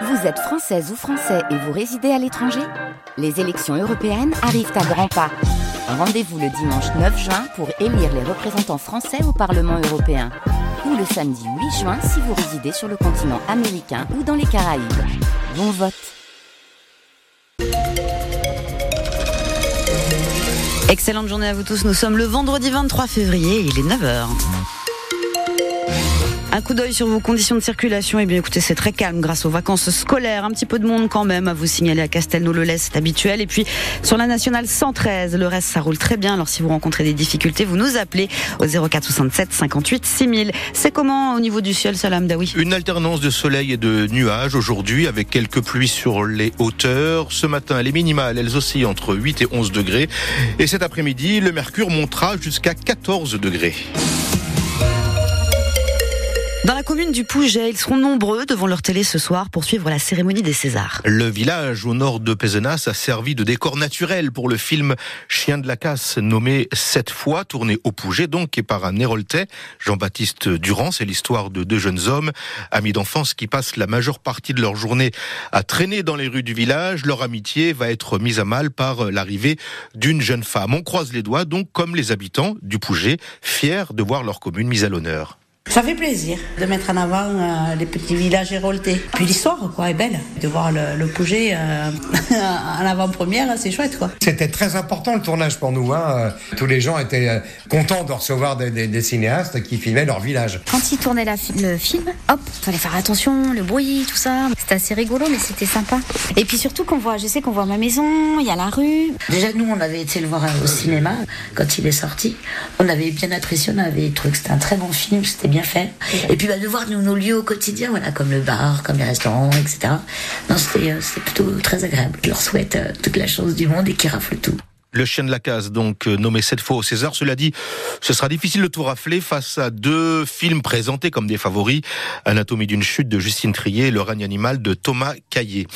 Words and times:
Vous 0.00 0.26
êtes 0.26 0.38
française 0.38 0.90
ou 0.90 0.96
français 0.96 1.42
et 1.50 1.56
vous 1.56 1.72
résidez 1.72 2.10
à 2.10 2.18
l'étranger 2.18 2.62
Les 3.18 3.40
élections 3.40 3.74
européennes 3.74 4.32
arrivent 4.42 4.72
à 4.74 4.84
grands 4.84 5.08
pas. 5.08 5.30
Rendez-vous 5.86 6.38
le 6.38 6.48
dimanche 6.48 6.86
9 6.98 7.18
juin 7.18 7.44
pour 7.56 7.68
élire 7.78 8.12
les 8.14 8.22
représentants 8.22 8.78
français 8.78 9.22
au 9.24 9.32
Parlement 9.32 9.78
européen. 9.90 10.30
Ou 10.86 10.96
le 10.96 11.04
samedi 11.04 11.44
8 11.44 11.80
juin 11.80 11.98
si 12.00 12.20
vous 12.20 12.34
résidez 12.34 12.72
sur 12.72 12.88
le 12.88 12.96
continent 12.96 13.40
américain 13.48 14.06
ou 14.18 14.22
dans 14.22 14.34
les 14.34 14.46
Caraïbes. 14.46 14.82
Bon 15.56 15.70
vote 15.70 15.94
Excellente 20.88 21.28
journée 21.28 21.48
à 21.48 21.54
vous 21.54 21.64
tous. 21.64 21.84
Nous 21.84 21.94
sommes 21.94 22.16
le 22.16 22.24
vendredi 22.24 22.70
23 22.70 23.06
février, 23.06 23.60
il 23.60 23.78
est 23.78 23.82
9h. 23.82 24.81
Un 26.54 26.60
coup 26.60 26.74
d'œil 26.74 26.92
sur 26.92 27.06
vos 27.06 27.18
conditions 27.18 27.56
de 27.56 27.62
circulation. 27.62 28.18
Eh 28.18 28.26
bien, 28.26 28.36
écoutez, 28.36 28.60
c'est 28.60 28.74
très 28.74 28.92
calme 28.92 29.22
grâce 29.22 29.46
aux 29.46 29.50
vacances 29.50 29.88
scolaires. 29.88 30.44
Un 30.44 30.50
petit 30.50 30.66
peu 30.66 30.78
de 30.78 30.86
monde 30.86 31.08
quand 31.08 31.24
même 31.24 31.48
à 31.48 31.54
vous 31.54 31.64
signaler 31.64 32.02
à 32.02 32.08
Castelnau-le-Lez, 32.08 32.76
c'est 32.76 32.94
habituel. 32.94 33.40
Et 33.40 33.46
puis, 33.46 33.64
sur 34.02 34.18
la 34.18 34.26
nationale 34.26 34.66
113, 34.66 35.34
le 35.34 35.46
reste, 35.46 35.68
ça 35.68 35.80
roule 35.80 35.96
très 35.96 36.18
bien. 36.18 36.34
Alors, 36.34 36.50
si 36.50 36.60
vous 36.60 36.68
rencontrez 36.68 37.04
des 37.04 37.14
difficultés, 37.14 37.64
vous 37.64 37.78
nous 37.78 37.96
appelez 37.96 38.28
au 38.58 38.66
0467 38.66 39.50
58 39.50 40.04
6000. 40.04 40.52
C'est 40.74 40.90
comment 40.90 41.34
au 41.34 41.40
niveau 41.40 41.62
du 41.62 41.72
ciel, 41.72 41.96
Salam 41.96 42.26
Daoui? 42.26 42.52
Une 42.54 42.74
alternance 42.74 43.22
de 43.22 43.30
soleil 43.30 43.72
et 43.72 43.78
de 43.78 44.06
nuages 44.08 44.54
aujourd'hui 44.54 45.06
avec 45.06 45.30
quelques 45.30 45.62
pluies 45.62 45.88
sur 45.88 46.26
les 46.26 46.52
hauteurs. 46.58 47.32
Ce 47.32 47.46
matin, 47.46 47.80
les 47.80 47.92
minimales, 47.92 48.36
elles 48.36 48.58
oscillent 48.58 48.84
entre 48.84 49.14
8 49.14 49.40
et 49.40 49.46
11 49.52 49.72
degrés. 49.72 50.10
Et 50.58 50.66
cet 50.66 50.82
après-midi, 50.82 51.40
le 51.40 51.50
mercure 51.50 51.88
montera 51.88 52.36
jusqu'à 52.36 52.74
14 52.74 53.40
degrés. 53.40 53.74
Dans 56.64 56.74
la 56.74 56.84
commune 56.84 57.10
du 57.10 57.24
Pouget, 57.24 57.70
ils 57.70 57.76
seront 57.76 57.96
nombreux 57.96 58.46
devant 58.46 58.68
leur 58.68 58.82
télé 58.82 59.02
ce 59.02 59.18
soir 59.18 59.50
pour 59.50 59.64
suivre 59.64 59.90
la 59.90 59.98
cérémonie 59.98 60.42
des 60.42 60.52
Césars. 60.52 61.02
Le 61.04 61.28
village 61.28 61.84
au 61.86 61.92
nord 61.92 62.20
de 62.20 62.34
Pézenas 62.34 62.84
a 62.86 62.94
servi 62.94 63.34
de 63.34 63.42
décor 63.42 63.76
naturel 63.76 64.30
pour 64.30 64.48
le 64.48 64.56
film 64.56 64.94
Chien 65.26 65.58
de 65.58 65.66
la 65.66 65.76
casse, 65.76 66.18
nommé 66.18 66.68
sept 66.72 67.10
fois, 67.10 67.44
tourné 67.44 67.78
au 67.82 67.90
Pouget, 67.90 68.28
donc, 68.28 68.58
et 68.58 68.62
par 68.62 68.84
un 68.84 68.96
Héroltais, 68.96 69.48
Jean-Baptiste 69.80 70.48
Durand. 70.48 70.92
C'est 70.92 71.04
l'histoire 71.04 71.50
de 71.50 71.64
deux 71.64 71.80
jeunes 71.80 72.06
hommes, 72.06 72.30
amis 72.70 72.92
d'enfance, 72.92 73.34
qui 73.34 73.48
passent 73.48 73.74
la 73.76 73.88
majeure 73.88 74.20
partie 74.20 74.54
de 74.54 74.60
leur 74.60 74.76
journée 74.76 75.10
à 75.50 75.64
traîner 75.64 76.04
dans 76.04 76.14
les 76.14 76.28
rues 76.28 76.44
du 76.44 76.54
village. 76.54 77.04
Leur 77.04 77.22
amitié 77.22 77.72
va 77.72 77.90
être 77.90 78.20
mise 78.20 78.38
à 78.38 78.44
mal 78.44 78.70
par 78.70 79.10
l'arrivée 79.10 79.58
d'une 79.96 80.20
jeune 80.20 80.44
femme. 80.44 80.74
On 80.74 80.82
croise 80.82 81.12
les 81.12 81.24
doigts, 81.24 81.44
donc, 81.44 81.72
comme 81.72 81.96
les 81.96 82.12
habitants 82.12 82.54
du 82.62 82.78
Pouget, 82.78 83.16
fiers 83.40 83.92
de 83.92 84.02
voir 84.04 84.22
leur 84.22 84.38
commune 84.38 84.68
mise 84.68 84.84
à 84.84 84.88
l'honneur. 84.88 85.38
Ça 85.70 85.82
fait 85.82 85.94
plaisir 85.94 86.36
de 86.60 86.66
mettre 86.66 86.90
en 86.90 86.96
avant 86.98 87.22
euh, 87.24 87.74
les 87.78 87.86
petits 87.86 88.14
villages 88.14 88.52
héroltés. 88.52 89.00
Puis 89.14 89.24
l'histoire, 89.24 89.58
quoi, 89.74 89.88
est 89.88 89.94
belle. 89.94 90.18
De 90.42 90.46
voir 90.48 90.70
le, 90.70 90.80
le 90.98 91.06
Pouget 91.06 91.52
euh, 91.54 91.90
en 92.82 92.84
avant-première, 92.84 93.46
c'est 93.56 93.70
chouette, 93.70 93.98
quoi. 93.98 94.10
C'était 94.22 94.48
très 94.48 94.76
important 94.76 95.14
le 95.14 95.22
tournage 95.22 95.58
pour 95.58 95.72
nous. 95.72 95.94
Hein. 95.94 96.34
Tous 96.58 96.66
les 96.66 96.80
gens 96.82 96.98
étaient 96.98 97.28
euh, 97.28 97.38
contents 97.70 98.04
de 98.04 98.12
recevoir 98.12 98.56
des, 98.58 98.70
des- 98.70 98.86
des 98.86 99.00
cinéastes 99.00 99.62
qui 99.62 99.78
filmaient 99.78 100.04
leur 100.04 100.20
village. 100.20 100.60
Quand 100.70 100.92
ils 100.92 100.98
tournaient 100.98 101.24
la 101.24 101.38
fi- 101.38 101.54
le 101.54 101.78
film, 101.78 102.04
hop, 102.30 102.40
fallait 102.60 102.76
faire 102.76 102.94
attention, 102.94 103.54
le 103.54 103.62
bruit, 103.62 104.04
tout 104.06 104.16
ça. 104.16 104.48
C'était 104.58 104.74
assez 104.74 104.92
rigolo, 104.92 105.24
mais 105.30 105.38
c'était 105.38 105.64
sympa. 105.64 106.00
Et 106.36 106.44
puis 106.44 106.58
surtout 106.58 106.84
qu'on 106.84 106.98
voit, 106.98 107.16
je 107.16 107.28
sais 107.28 107.40
qu'on 107.40 107.52
voit 107.52 107.66
ma 107.66 107.78
maison, 107.78 108.38
il 108.40 108.46
y 108.46 108.50
a 108.50 108.56
la 108.56 108.66
rue. 108.68 109.12
Déjà, 109.30 109.46
nous, 109.54 109.64
on 109.74 109.80
avait 109.80 110.02
été 110.02 110.20
le 110.20 110.26
voir 110.26 110.42
au 110.62 110.66
cinéma 110.66 111.12
quand 111.54 111.78
il 111.78 111.86
est 111.86 111.92
sorti. 111.92 112.36
On 112.78 112.88
avait 112.90 113.10
bien 113.12 113.30
apprécié, 113.32 113.72
on 113.74 113.78
avait 113.78 114.10
trouvé 114.10 114.32
que 114.32 114.36
c'était 114.36 114.50
un 114.50 114.58
très 114.58 114.76
bon 114.76 114.92
film, 114.92 115.24
c'était 115.24 115.48
Et 116.30 116.36
puis, 116.36 116.48
bah, 116.48 116.58
de 116.58 116.66
voir 116.66 116.88
nos 116.88 117.14
lieux 117.14 117.36
au 117.36 117.42
quotidien, 117.42 117.90
voilà, 117.90 118.10
comme 118.12 118.30
le 118.30 118.40
bar, 118.40 118.82
comme 118.82 118.98
les 118.98 119.04
restaurants, 119.04 119.50
etc. 119.50 119.94
Non, 120.48 120.56
c'était 120.56 120.92
euh, 120.92 121.00
c'était 121.00 121.20
plutôt 121.20 121.50
très 121.62 121.84
agréable. 121.84 122.18
Je 122.24 122.28
leur 122.28 122.40
souhaite 122.40 122.76
euh, 122.76 122.92
toute 123.02 123.16
la 123.16 123.26
chance 123.26 123.54
du 123.54 123.66
monde 123.66 123.88
et 123.88 123.94
qu'ils 123.94 124.10
raflent 124.10 124.36
tout. 124.36 124.56
Le 124.94 125.06
chien 125.06 125.24
de 125.24 125.30
la 125.30 125.38
case, 125.38 125.72
donc 125.72 126.06
euh, 126.06 126.16
nommé 126.16 126.42
cette 126.42 126.60
fois 126.60 126.76
au 126.76 126.82
César. 126.82 127.14
Cela 127.14 127.34
dit, 127.34 127.52
ce 128.02 128.12
sera 128.12 128.28
difficile 128.28 128.60
de 128.60 128.66
tout 128.66 128.82
rafler 128.82 129.22
face 129.22 129.56
à 129.56 129.70
deux 129.70 130.26
films 130.26 130.60
présentés 130.60 131.10
comme 131.10 131.26
des 131.26 131.38
favoris. 131.38 131.80
Anatomie 132.26 132.66
d'une 132.66 132.82
chute 132.82 133.08
de 133.08 133.18
Justine 133.18 133.54
Trier 133.54 133.86
et 133.86 133.90
Le 133.90 134.02
règne 134.02 134.22
animal 134.22 134.60
de 134.60 134.74
Thomas 134.74 135.14
Caillé. 135.30 135.66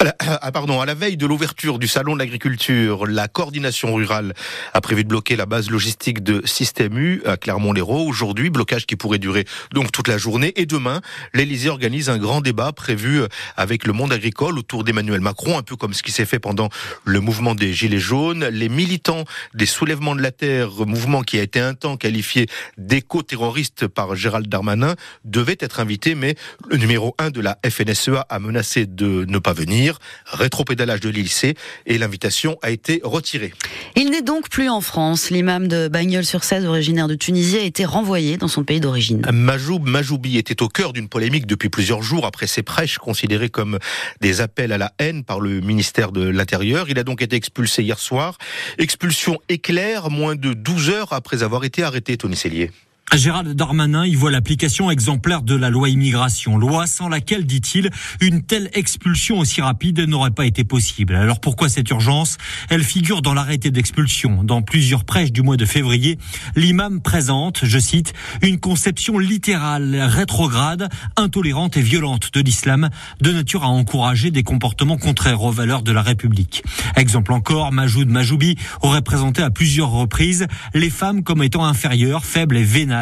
La, 0.00 0.14
ah, 0.18 0.50
pardon, 0.50 0.80
à 0.80 0.86
la 0.86 0.94
veille 0.94 1.18
de 1.18 1.26
l'ouverture 1.26 1.78
du 1.78 1.86
salon 1.86 2.14
de 2.14 2.20
l'agriculture, 2.20 3.06
la 3.06 3.28
coordination 3.28 3.92
rurale 3.94 4.32
a 4.72 4.80
prévu 4.80 5.04
de 5.04 5.10
bloquer 5.10 5.36
la 5.36 5.44
base 5.44 5.68
logistique 5.68 6.22
de 6.22 6.40
Système 6.46 6.96
U 6.96 7.22
à 7.26 7.36
Clermont-Lérault. 7.36 8.06
Aujourd'hui, 8.08 8.48
blocage 8.48 8.86
qui 8.86 8.96
pourrait 8.96 9.18
durer 9.18 9.44
donc 9.74 9.92
toute 9.92 10.08
la 10.08 10.16
journée. 10.16 10.54
Et 10.56 10.64
demain, 10.64 11.02
l'Élysée 11.34 11.68
organise 11.68 12.08
un 12.08 12.16
grand 12.16 12.40
débat 12.40 12.72
prévu 12.72 13.20
avec 13.58 13.86
le 13.86 13.92
monde 13.92 14.12
agricole 14.14 14.58
autour 14.58 14.84
d'Emmanuel 14.84 15.20
Macron, 15.20 15.58
un 15.58 15.62
peu 15.62 15.76
comme 15.76 15.92
ce 15.92 16.02
qui 16.02 16.12
s'est 16.12 16.24
fait 16.24 16.38
pendant 16.38 16.70
le 17.04 17.20
mouvement 17.20 17.54
des 17.54 17.74
Gilets 17.74 17.98
jaunes 17.98 18.53
les 18.54 18.68
militants 18.68 19.24
des 19.52 19.66
soulèvements 19.66 20.14
de 20.14 20.22
la 20.22 20.30
terre, 20.30 20.70
mouvement 20.86 21.22
qui 21.22 21.38
a 21.38 21.42
été 21.42 21.60
un 21.60 21.74
temps 21.74 21.96
qualifié 21.96 22.46
d'éco-terroriste 22.78 23.86
par 23.86 24.14
Gérald 24.14 24.48
Darmanin, 24.48 24.94
devaient 25.24 25.58
être 25.60 25.80
invités, 25.80 26.14
mais 26.14 26.36
le 26.68 26.76
numéro 26.76 27.14
1 27.18 27.30
de 27.30 27.40
la 27.40 27.58
FNSEA 27.68 28.26
a 28.28 28.38
menacé 28.38 28.86
de 28.86 29.24
ne 29.28 29.38
pas 29.38 29.52
venir. 29.52 29.98
Rétropédalage 30.26 31.00
de 31.00 31.08
l'Élysée 31.10 31.56
et 31.86 31.98
l'invitation 31.98 32.58
a 32.62 32.70
été 32.70 33.00
retirée. 33.04 33.52
Il 33.96 34.10
n'est 34.10 34.22
donc 34.22 34.48
plus 34.48 34.68
en 34.68 34.80
France. 34.80 35.30
L'imam 35.30 35.68
de 35.68 35.86
Bagnols-sur-Cèze, 35.86 36.66
originaire 36.66 37.06
de 37.06 37.14
Tunisie, 37.14 37.58
a 37.58 37.62
été 37.62 37.84
renvoyé 37.84 38.36
dans 38.36 38.48
son 38.48 38.64
pays 38.64 38.80
d'origine. 38.80 39.22
Majoub 39.32 39.78
Majoubi 39.84 40.36
était 40.36 40.62
au 40.62 40.68
cœur 40.68 40.92
d'une 40.92 41.08
polémique 41.08 41.46
depuis 41.46 41.68
plusieurs 41.68 42.02
jours 42.02 42.26
après 42.26 42.48
ses 42.48 42.62
prêches 42.62 42.98
considérées 42.98 43.50
comme 43.50 43.78
des 44.20 44.40
appels 44.40 44.72
à 44.72 44.78
la 44.78 44.92
haine 44.98 45.22
par 45.22 45.38
le 45.38 45.60
ministère 45.60 46.10
de 46.10 46.28
l'Intérieur. 46.28 46.86
Il 46.88 46.98
a 46.98 47.04
donc 47.04 47.22
été 47.22 47.36
expulsé 47.36 47.84
hier 47.84 48.00
soir. 48.00 48.36
Expulsion 48.78 49.38
éclair 49.48 50.10
moins 50.10 50.34
de 50.34 50.54
12 50.54 50.90
heures 50.90 51.12
après 51.12 51.44
avoir 51.44 51.64
été 51.64 51.84
arrêté, 51.84 52.16
Tony 52.16 52.34
Cellier. 52.34 52.72
Gérald 53.12 53.54
Darmanin 53.54 54.04
y 54.04 54.16
voit 54.16 54.32
l'application 54.32 54.90
exemplaire 54.90 55.42
de 55.42 55.54
la 55.54 55.70
loi 55.70 55.88
immigration, 55.88 56.56
loi 56.56 56.88
sans 56.88 57.08
laquelle, 57.08 57.46
dit-il, 57.46 57.90
une 58.20 58.42
telle 58.42 58.70
expulsion 58.72 59.38
aussi 59.38 59.60
rapide 59.60 60.00
n'aurait 60.00 60.32
pas 60.32 60.46
été 60.46 60.64
possible. 60.64 61.14
Alors 61.14 61.38
pourquoi 61.38 61.68
cette 61.68 61.88
urgence? 61.90 62.38
Elle 62.70 62.82
figure 62.82 63.22
dans 63.22 63.32
l'arrêté 63.32 63.70
d'expulsion. 63.70 64.42
Dans 64.42 64.62
plusieurs 64.62 65.04
prêches 65.04 65.30
du 65.30 65.42
mois 65.42 65.56
de 65.56 65.64
février, 65.64 66.18
l'imam 66.56 67.00
présente, 67.00 67.60
je 67.62 67.78
cite, 67.78 68.14
une 68.42 68.58
conception 68.58 69.20
littérale, 69.20 69.94
rétrograde, 69.96 70.88
intolérante 71.16 71.76
et 71.76 71.82
violente 71.82 72.32
de 72.34 72.40
l'islam, 72.40 72.90
de 73.20 73.30
nature 73.30 73.62
à 73.62 73.68
encourager 73.68 74.32
des 74.32 74.42
comportements 74.42 74.98
contraires 74.98 75.42
aux 75.42 75.52
valeurs 75.52 75.82
de 75.82 75.92
la 75.92 76.02
République. 76.02 76.64
Exemple 76.96 77.32
encore, 77.32 77.70
Majoud 77.70 78.08
Majoubi 78.08 78.56
aurait 78.82 79.02
présenté 79.02 79.40
à 79.40 79.50
plusieurs 79.50 79.90
reprises 79.90 80.48
les 80.74 80.90
femmes 80.90 81.22
comme 81.22 81.44
étant 81.44 81.64
inférieures, 81.64 82.24
faibles 82.24 82.56
et 82.56 82.64
vénales 82.64 82.93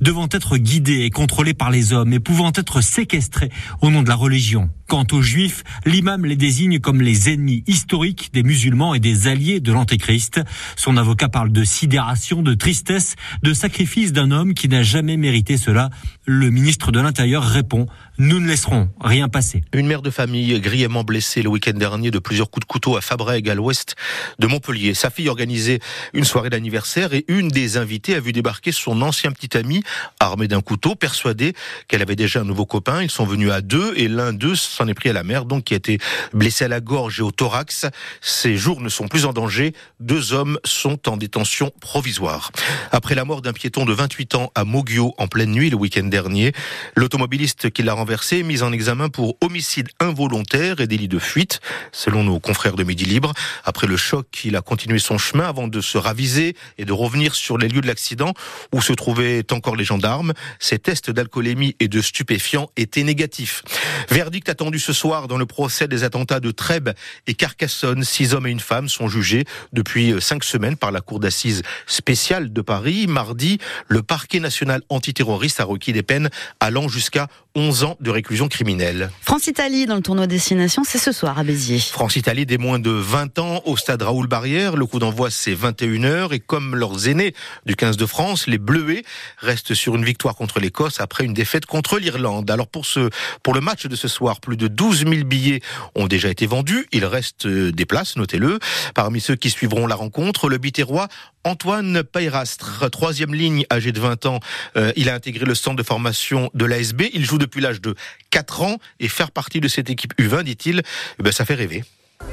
devant 0.00 0.28
être 0.30 0.56
guidés 0.56 1.02
et 1.02 1.10
contrôlés 1.10 1.54
par 1.54 1.70
les 1.70 1.92
hommes 1.92 2.12
et 2.12 2.20
pouvant 2.20 2.52
être 2.54 2.80
séquestrés 2.80 3.50
au 3.80 3.90
nom 3.90 4.02
de 4.02 4.08
la 4.08 4.14
religion. 4.14 4.70
Quant 4.88 5.06
aux 5.10 5.22
juifs, 5.22 5.64
l'imam 5.84 6.24
les 6.24 6.36
désigne 6.36 6.78
comme 6.78 7.00
les 7.00 7.28
ennemis 7.28 7.64
historiques 7.66 8.30
des 8.32 8.44
musulmans 8.44 8.94
et 8.94 9.00
des 9.00 9.26
alliés 9.26 9.58
de 9.58 9.72
l'antéchrist. 9.72 10.40
Son 10.76 10.96
avocat 10.96 11.28
parle 11.28 11.50
de 11.50 11.64
sidération, 11.64 12.40
de 12.42 12.54
tristesse, 12.54 13.16
de 13.42 13.52
sacrifice 13.52 14.12
d'un 14.12 14.30
homme 14.30 14.54
qui 14.54 14.68
n'a 14.68 14.84
jamais 14.84 15.16
mérité 15.16 15.56
cela. 15.56 15.90
Le 16.24 16.50
ministre 16.50 16.92
de 16.92 17.00
l'Intérieur 17.00 17.42
répond 17.42 17.86
nous 18.18 18.40
ne 18.40 18.48
laisserons 18.48 18.88
rien 19.00 19.28
passer. 19.28 19.62
Une 19.74 19.86
mère 19.86 20.00
de 20.00 20.08
famille 20.08 20.58
grièvement 20.60 21.04
blessée 21.04 21.42
le 21.42 21.50
week-end 21.50 21.74
dernier 21.74 22.10
de 22.10 22.18
plusieurs 22.18 22.50
coups 22.50 22.66
de 22.66 22.70
couteau 22.70 22.96
à 22.96 23.02
Fabrègues, 23.02 23.50
à 23.50 23.54
l'ouest 23.54 23.94
de 24.38 24.46
Montpellier. 24.46 24.94
Sa 24.94 25.10
fille 25.10 25.28
organisait 25.28 25.80
une 26.14 26.24
soirée 26.24 26.48
d'anniversaire 26.48 27.12
et 27.12 27.26
une 27.28 27.48
des 27.48 27.76
invitées 27.76 28.14
a 28.14 28.20
vu 28.20 28.32
débarquer 28.32 28.72
son 28.72 29.02
ancien 29.02 29.32
petit 29.36 29.56
ami 29.56 29.82
armé 30.20 30.48
d'un 30.48 30.60
couteau, 30.60 30.94
persuadé 30.94 31.54
qu'elle 31.88 32.02
avait 32.02 32.16
déjà 32.16 32.40
un 32.40 32.44
nouveau 32.44 32.66
copain. 32.66 33.02
Ils 33.02 33.10
sont 33.10 33.24
venus 33.24 33.50
à 33.50 33.60
deux 33.60 33.92
et 33.96 34.08
l'un 34.08 34.32
d'eux 34.32 34.56
s'en 34.56 34.88
est 34.88 34.94
pris 34.94 35.10
à 35.10 35.12
la 35.12 35.22
mère, 35.22 35.44
donc 35.44 35.64
qui 35.64 35.74
a 35.74 35.76
été 35.76 35.98
blessé 36.32 36.64
à 36.64 36.68
la 36.68 36.80
gorge 36.80 37.20
et 37.20 37.22
au 37.22 37.30
thorax. 37.30 37.86
Ses 38.20 38.56
jours 38.56 38.80
ne 38.80 38.88
sont 38.88 39.08
plus 39.08 39.26
en 39.26 39.32
danger. 39.32 39.74
Deux 40.00 40.32
hommes 40.32 40.58
sont 40.64 41.08
en 41.08 41.16
détention 41.16 41.72
provisoire. 41.80 42.50
Après 42.92 43.14
la 43.14 43.24
mort 43.24 43.42
d'un 43.42 43.52
piéton 43.52 43.84
de 43.84 43.92
28 43.92 44.34
ans 44.36 44.52
à 44.54 44.64
Moguio 44.64 45.14
en 45.18 45.28
pleine 45.28 45.52
nuit 45.52 45.70
le 45.70 45.76
week-end 45.76 46.04
dernier, 46.04 46.52
l'automobiliste 46.94 47.70
qui 47.70 47.82
l'a 47.82 47.92
renversé 47.92 48.38
est 48.38 48.42
mis 48.42 48.62
en 48.62 48.72
examen 48.72 49.08
pour 49.08 49.36
homicide 49.42 49.88
involontaire 50.00 50.80
et 50.80 50.86
délit 50.86 51.08
de 51.08 51.18
fuite, 51.18 51.60
selon 51.92 52.24
nos 52.24 52.40
confrères 52.40 52.76
de 52.76 52.84
Midi 52.84 53.04
Libre. 53.04 53.32
Après 53.64 53.86
le 53.86 53.96
choc, 53.96 54.26
il 54.44 54.56
a 54.56 54.62
continué 54.62 54.98
son 54.98 55.18
chemin 55.18 55.44
avant 55.44 55.68
de 55.68 55.80
se 55.80 55.98
raviser 55.98 56.56
et 56.78 56.84
de 56.84 56.92
revenir 56.92 57.34
sur 57.34 57.58
les 57.58 57.68
lieux 57.68 57.80
de 57.80 57.86
l'accident 57.86 58.32
où 58.72 58.80
se 58.80 58.92
trouvait 58.92 59.25
encore 59.50 59.76
les 59.76 59.84
gendarmes. 59.84 60.32
Ces 60.58 60.78
tests 60.78 61.10
d'alcoolémie 61.10 61.76
et 61.80 61.88
de 61.88 62.00
stupéfiants 62.00 62.68
étaient 62.76 63.02
négatifs. 63.02 63.62
Verdict 64.10 64.48
attendu 64.48 64.78
ce 64.78 64.92
soir 64.92 65.28
dans 65.28 65.38
le 65.38 65.46
procès 65.46 65.88
des 65.88 66.04
attentats 66.04 66.40
de 66.40 66.50
Trèbes 66.50 66.90
et 67.26 67.34
Carcassonne. 67.34 68.04
Six 68.04 68.34
hommes 68.34 68.46
et 68.46 68.50
une 68.50 68.60
femme 68.60 68.88
sont 68.88 69.08
jugés 69.08 69.44
depuis 69.72 70.14
cinq 70.20 70.44
semaines 70.44 70.76
par 70.76 70.92
la 70.92 71.00
Cour 71.00 71.20
d'assises 71.20 71.62
spéciale 71.86 72.52
de 72.52 72.60
Paris. 72.60 73.06
Mardi, 73.06 73.58
le 73.88 74.02
parquet 74.02 74.40
national 74.40 74.82
antiterroriste 74.88 75.60
a 75.60 75.64
requis 75.64 75.92
des 75.92 76.02
peines 76.02 76.30
allant 76.60 76.88
jusqu'à 76.88 77.28
11 77.54 77.84
ans 77.84 77.96
de 78.00 78.10
réclusion 78.10 78.48
criminelle. 78.48 79.10
France-Italie 79.22 79.86
dans 79.86 79.96
le 79.96 80.02
tournoi 80.02 80.26
Destination, 80.26 80.82
c'est 80.84 80.98
ce 80.98 81.10
soir 81.10 81.38
à 81.38 81.44
Béziers. 81.44 81.78
France-Italie 81.78 82.44
des 82.44 82.58
moins 82.58 82.78
de 82.78 82.90
20 82.90 83.38
ans 83.38 83.62
au 83.64 83.76
stade 83.76 84.02
Raoul 84.02 84.26
Barrière. 84.26 84.76
Le 84.76 84.84
coup 84.84 84.98
d'envoi 84.98 85.30
c'est 85.30 85.54
21h 85.54 86.34
et 86.34 86.38
comme 86.38 86.76
leurs 86.76 87.08
aînés 87.08 87.34
du 87.64 87.74
15 87.74 87.96
de 87.96 88.06
France, 88.06 88.46
les 88.46 88.58
Bleuets 88.58 89.04
restent 89.38 89.74
sur 89.74 89.96
une 89.96 90.04
victoire 90.04 90.36
contre 90.36 90.60
l'Écosse 90.60 91.00
après 91.00 91.24
une 91.24 91.34
défaite 91.34 91.66
contre 91.66 91.98
l'Irlande. 91.98 92.50
Alors 92.50 92.68
pour 92.68 92.86
ce 92.86 93.10
le 93.56 93.62
match 93.62 93.86
de 93.86 93.96
ce 93.96 94.06
soir, 94.06 94.40
plus 94.40 94.58
de 94.58 94.68
12 94.68 95.06
000 95.08 95.24
billets 95.24 95.62
ont 95.94 96.06
déjà 96.06 96.28
été 96.28 96.46
vendus. 96.46 96.86
Il 96.92 97.06
reste 97.06 97.46
des 97.46 97.86
places, 97.86 98.16
notez-le. 98.16 98.58
Parmi 98.94 99.20
ceux 99.20 99.34
qui 99.34 99.50
suivront 99.50 99.86
la 99.86 99.94
rencontre, 99.94 100.50
le 100.50 100.58
Biterrois 100.58 101.08
Antoine 101.44 102.02
Payrastre, 102.02 102.90
troisième 102.90 103.34
ligne, 103.34 103.64
âgé 103.72 103.92
de 103.92 104.00
20 104.00 104.26
ans. 104.26 104.40
Euh, 104.76 104.92
il 104.96 105.08
a 105.08 105.14
intégré 105.14 105.46
le 105.46 105.54
centre 105.54 105.76
de 105.76 105.82
formation 105.82 106.50
de 106.54 106.64
l'ASB. 106.66 107.04
Il 107.14 107.24
joue 107.24 107.38
depuis 107.38 107.62
l'âge 107.62 107.80
de 107.80 107.94
4 108.30 108.62
ans 108.62 108.76
et 109.00 109.08
faire 109.08 109.30
partie 109.30 109.60
de 109.60 109.68
cette 109.68 109.88
équipe 109.88 110.12
U20, 110.18 110.42
dit-il, 110.42 110.82
eh 111.18 111.22
ben, 111.22 111.32
ça 111.32 111.44
fait 111.44 111.54
rêver. 111.54 111.82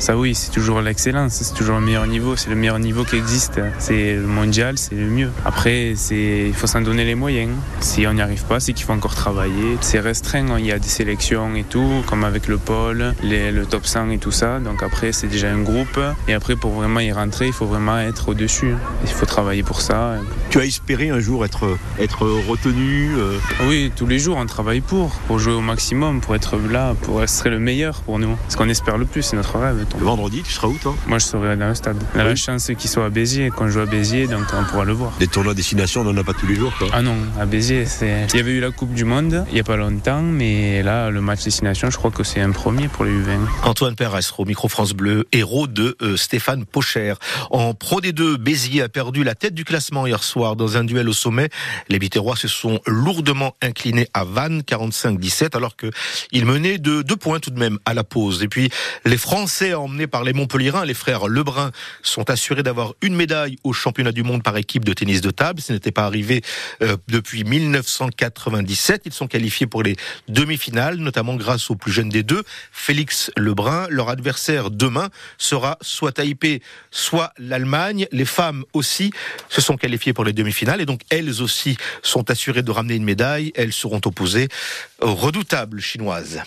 Ça 0.04 0.18
oui, 0.18 0.36
c'est 0.36 0.52
toujours 0.52 0.82
l'excellence, 0.82 1.32
c'est 1.32 1.54
toujours 1.54 1.78
le 1.78 1.86
meilleur 1.86 2.08
niveau, 2.08 2.36
c'est 2.36 2.50
le 2.50 2.58
meilleur 2.58 2.78
niveau 2.78 3.06
qui 3.06 3.16
existe. 3.16 3.62
C'est 3.80 4.16
le 4.16 4.28
mondial, 4.28 4.78
c'est 4.78 4.96
le 4.96 5.06
mieux. 5.06 5.30
Après, 5.46 5.94
il 6.12 6.54
faut 6.54 6.68
s'en 6.68 6.82
donner 6.82 7.06
les 7.06 7.16
moyens. 7.16 7.52
Si 7.80 8.06
on 8.06 8.14
n'y 8.14 8.22
arrive 8.22 8.44
pas, 8.44 8.60
c'est 8.60 8.74
qu'il 8.74 8.86
faut 8.86 8.92
encore 8.92 9.16
travailler. 9.16 9.78
C'est 9.80 10.02
restreint, 10.02 10.50
hein. 10.50 10.60
il 10.60 10.66
y 10.66 10.74
a 10.74 10.80
des 10.80 10.90
sélections 10.90 11.56
et 11.56 11.64
tout, 11.64 12.04
comme 12.06 12.26
avec 12.26 12.50
le 12.50 12.58
pôle, 12.58 13.14
le 13.24 13.64
top 13.64 13.86
100 13.86 14.10
et 14.10 14.18
tout 14.18 14.32
ça. 14.32 14.60
Donc 14.60 14.84
après, 14.84 15.14
c'est 15.14 15.28
déjà 15.28 15.50
un 15.50 15.62
groupe. 15.62 16.00
Et 16.28 16.34
après, 16.34 16.58
pour 16.58 16.72
vraiment 16.72 17.00
y 17.00 17.14
rentrer, 17.14 17.48
il 17.48 17.54
faut 17.54 17.66
vraiment 17.66 17.98
être 18.00 18.28
au-dessus. 18.28 18.76
Il 19.04 19.10
faut 19.10 19.26
travailler 19.26 19.64
pour 19.64 19.80
ça. 19.80 20.16
Tu 20.54 20.60
as 20.60 20.66
espéré 20.66 21.10
un 21.10 21.20
jour 21.20 21.44
être, 21.46 21.80
être 21.98 22.28
retenu 22.28 23.10
euh 23.18 23.40
Oui, 23.68 23.92
tous 23.96 24.06
les 24.06 24.20
jours, 24.20 24.38
on 24.38 24.46
travaille 24.46 24.82
pour, 24.82 25.10
pour 25.26 25.40
jouer 25.40 25.54
au 25.54 25.62
maximum, 25.62 26.22
pour 26.22 26.36
être 26.36 26.58
là, 26.58 26.94
pour 27.02 27.24
être 27.24 27.50
le 27.50 27.58
meilleur 27.58 28.02
pour 28.02 28.20
nous. 28.20 28.38
Ce 28.50 28.56
qu'on 28.56 28.70
espère 28.70 29.00
le 29.00 29.06
plus, 29.06 29.24
c'est 29.24 29.36
notre 29.36 29.58
rêve. 29.58 29.84
Le 29.98 30.06
vendredi, 30.06 30.44
tu 30.46 30.52
seras 30.52 30.68
où 30.68 30.78
toi? 30.78 30.96
Moi, 31.08 31.18
je 31.18 31.26
serai 31.26 31.58
dans 31.58 31.70
le 31.70 31.74
stade. 31.74 31.98
On 32.14 32.20
a 32.20 32.24
la 32.24 32.36
chance 32.36 32.68
qu'il 32.78 32.88
soit 32.88 33.06
à 33.06 33.10
Béziers. 33.10 33.50
Quand 33.50 33.66
je 33.66 33.72
joue 33.72 33.80
à 33.80 33.88
Béziers, 33.88 34.28
donc 34.28 34.44
on 34.54 34.64
pourra 34.66 34.86
le 34.86 34.94
voir. 34.94 35.14
Des 35.18 35.26
tournois 35.26 35.56
destination, 35.56 36.02
on 36.02 36.04
n'en 36.04 36.18
a 36.18 36.24
pas 36.24 36.34
tous 36.34 36.46
les 36.46 36.54
jours, 36.54 36.72
quoi. 36.78 36.88
Ah 36.94 37.02
non, 37.02 37.16
à 37.40 37.48
Béziers, 37.48 37.88
c'est. 37.88 38.28
Il 38.36 38.38
y 38.38 38.40
avait 38.40 38.52
eu 38.52 38.60
la 38.60 38.70
Coupe 38.70 38.94
du 38.94 39.06
Monde 39.06 39.44
il 39.48 39.56
n'y 39.56 39.60
a 39.60 39.64
pas 39.64 39.76
longtemps, 39.76 40.22
mais 40.22 40.84
là, 40.84 41.10
le 41.10 41.20
match 41.20 41.44
destination, 41.46 41.90
je 41.90 41.98
crois 41.98 42.12
que 42.12 42.24
c'est 42.24 42.42
un 42.42 42.52
premier 42.52 42.90
pour 42.90 43.06
les 43.06 43.12
U20. 43.12 43.40
Antoine 43.64 43.96
au 44.38 44.46
micro 44.46 44.68
France 44.68 44.94
Bleu, 44.94 45.26
héros 45.32 45.66
de 45.66 45.98
euh, 46.04 46.16
Stéphane 46.16 46.64
Pocher. 46.66 47.16
En 47.50 47.74
Pro 47.74 48.02
D2, 48.02 48.38
Béziers 48.38 48.84
a 48.84 48.90
perdu 48.90 49.24
la 49.24 49.34
tête 49.34 49.56
du 49.56 49.66
classement 49.66 50.06
hier 50.06 50.24
soir 50.24 50.43
dans 50.56 50.78
un 50.78 50.84
duel 50.84 51.10
au 51.10 51.14
sommet. 51.14 51.50
Les 51.90 52.00
Biterrois 52.00 52.36
se 52.36 52.48
sont 52.48 52.80
lourdement 52.86 53.56
inclinés 53.62 54.08
à 54.14 54.24
Vannes, 54.24 54.62
45-17, 54.62 55.56
alors 55.56 55.76
que 55.76 55.90
ils 56.32 56.46
menaient 56.46 56.78
de 56.78 57.02
deux 57.02 57.16
points 57.16 57.40
tout 57.40 57.52
de 57.52 57.60
même 57.60 57.80
à 57.86 57.94
la 57.94 58.04
pause. 58.04 58.44
Et 58.44 58.48
puis, 58.48 58.70
les 59.06 59.18
Français 59.18 59.74
emmenés 59.74 60.08
par 60.08 60.24
les 60.24 60.34
Montpellierins, 60.34 60.86
les 60.86 60.94
frères 60.94 61.28
Lebrun, 61.28 61.72
sont 62.02 62.30
assurés 62.30 62.64
d'avoir 62.64 62.94
une 63.02 63.16
médaille 63.16 63.58
au 63.64 63.74
championnat 63.74 64.12
du 64.12 64.24
monde 64.24 64.44
par 64.44 64.58
équipe 64.58 64.86
de 64.86 64.94
tennis 64.94 65.22
de 65.22 65.32
table. 65.32 65.62
Ce 65.62 65.74
n'était 65.74 65.92
pas 65.92 66.06
arrivé 66.06 66.42
euh, 66.82 66.98
depuis 67.08 67.44
1997. 67.44 69.04
Ils 69.06 69.14
sont 69.14 69.28
qualifiés 69.28 69.68
pour 69.68 69.84
les 69.84 69.96
demi-finales, 70.28 70.98
notamment 70.98 71.36
grâce 71.36 71.70
au 71.70 71.76
plus 71.76 71.92
jeune 71.92 72.10
des 72.10 72.24
deux, 72.24 72.44
Félix 72.72 73.32
Lebrun. 73.38 73.88
Leur 73.90 74.10
adversaire 74.10 74.72
demain 74.72 75.10
sera 75.38 75.78
soit 75.82 76.12
Taipei, 76.14 76.62
soit 76.92 77.32
l'Allemagne. 77.38 78.08
Les 78.12 78.26
femmes 78.26 78.64
aussi 78.74 79.12
se 79.50 79.62
sont 79.62 79.78
qualifiées 79.78 80.14
pour 80.14 80.26
les 80.34 80.44
demi-finales 80.44 80.82
et 80.82 80.86
donc 80.86 81.02
elles 81.10 81.42
aussi 81.42 81.78
sont 82.02 82.30
assurées 82.30 82.64
de 82.64 82.72
ramener 82.72 82.96
une 82.96 83.04
médaille. 83.04 83.52
Elles 83.56 83.74
seront 83.74 84.02
opposées 84.06 84.50
aux 85.02 85.14
redoutables 85.14 85.80
chinoises. 85.80 86.44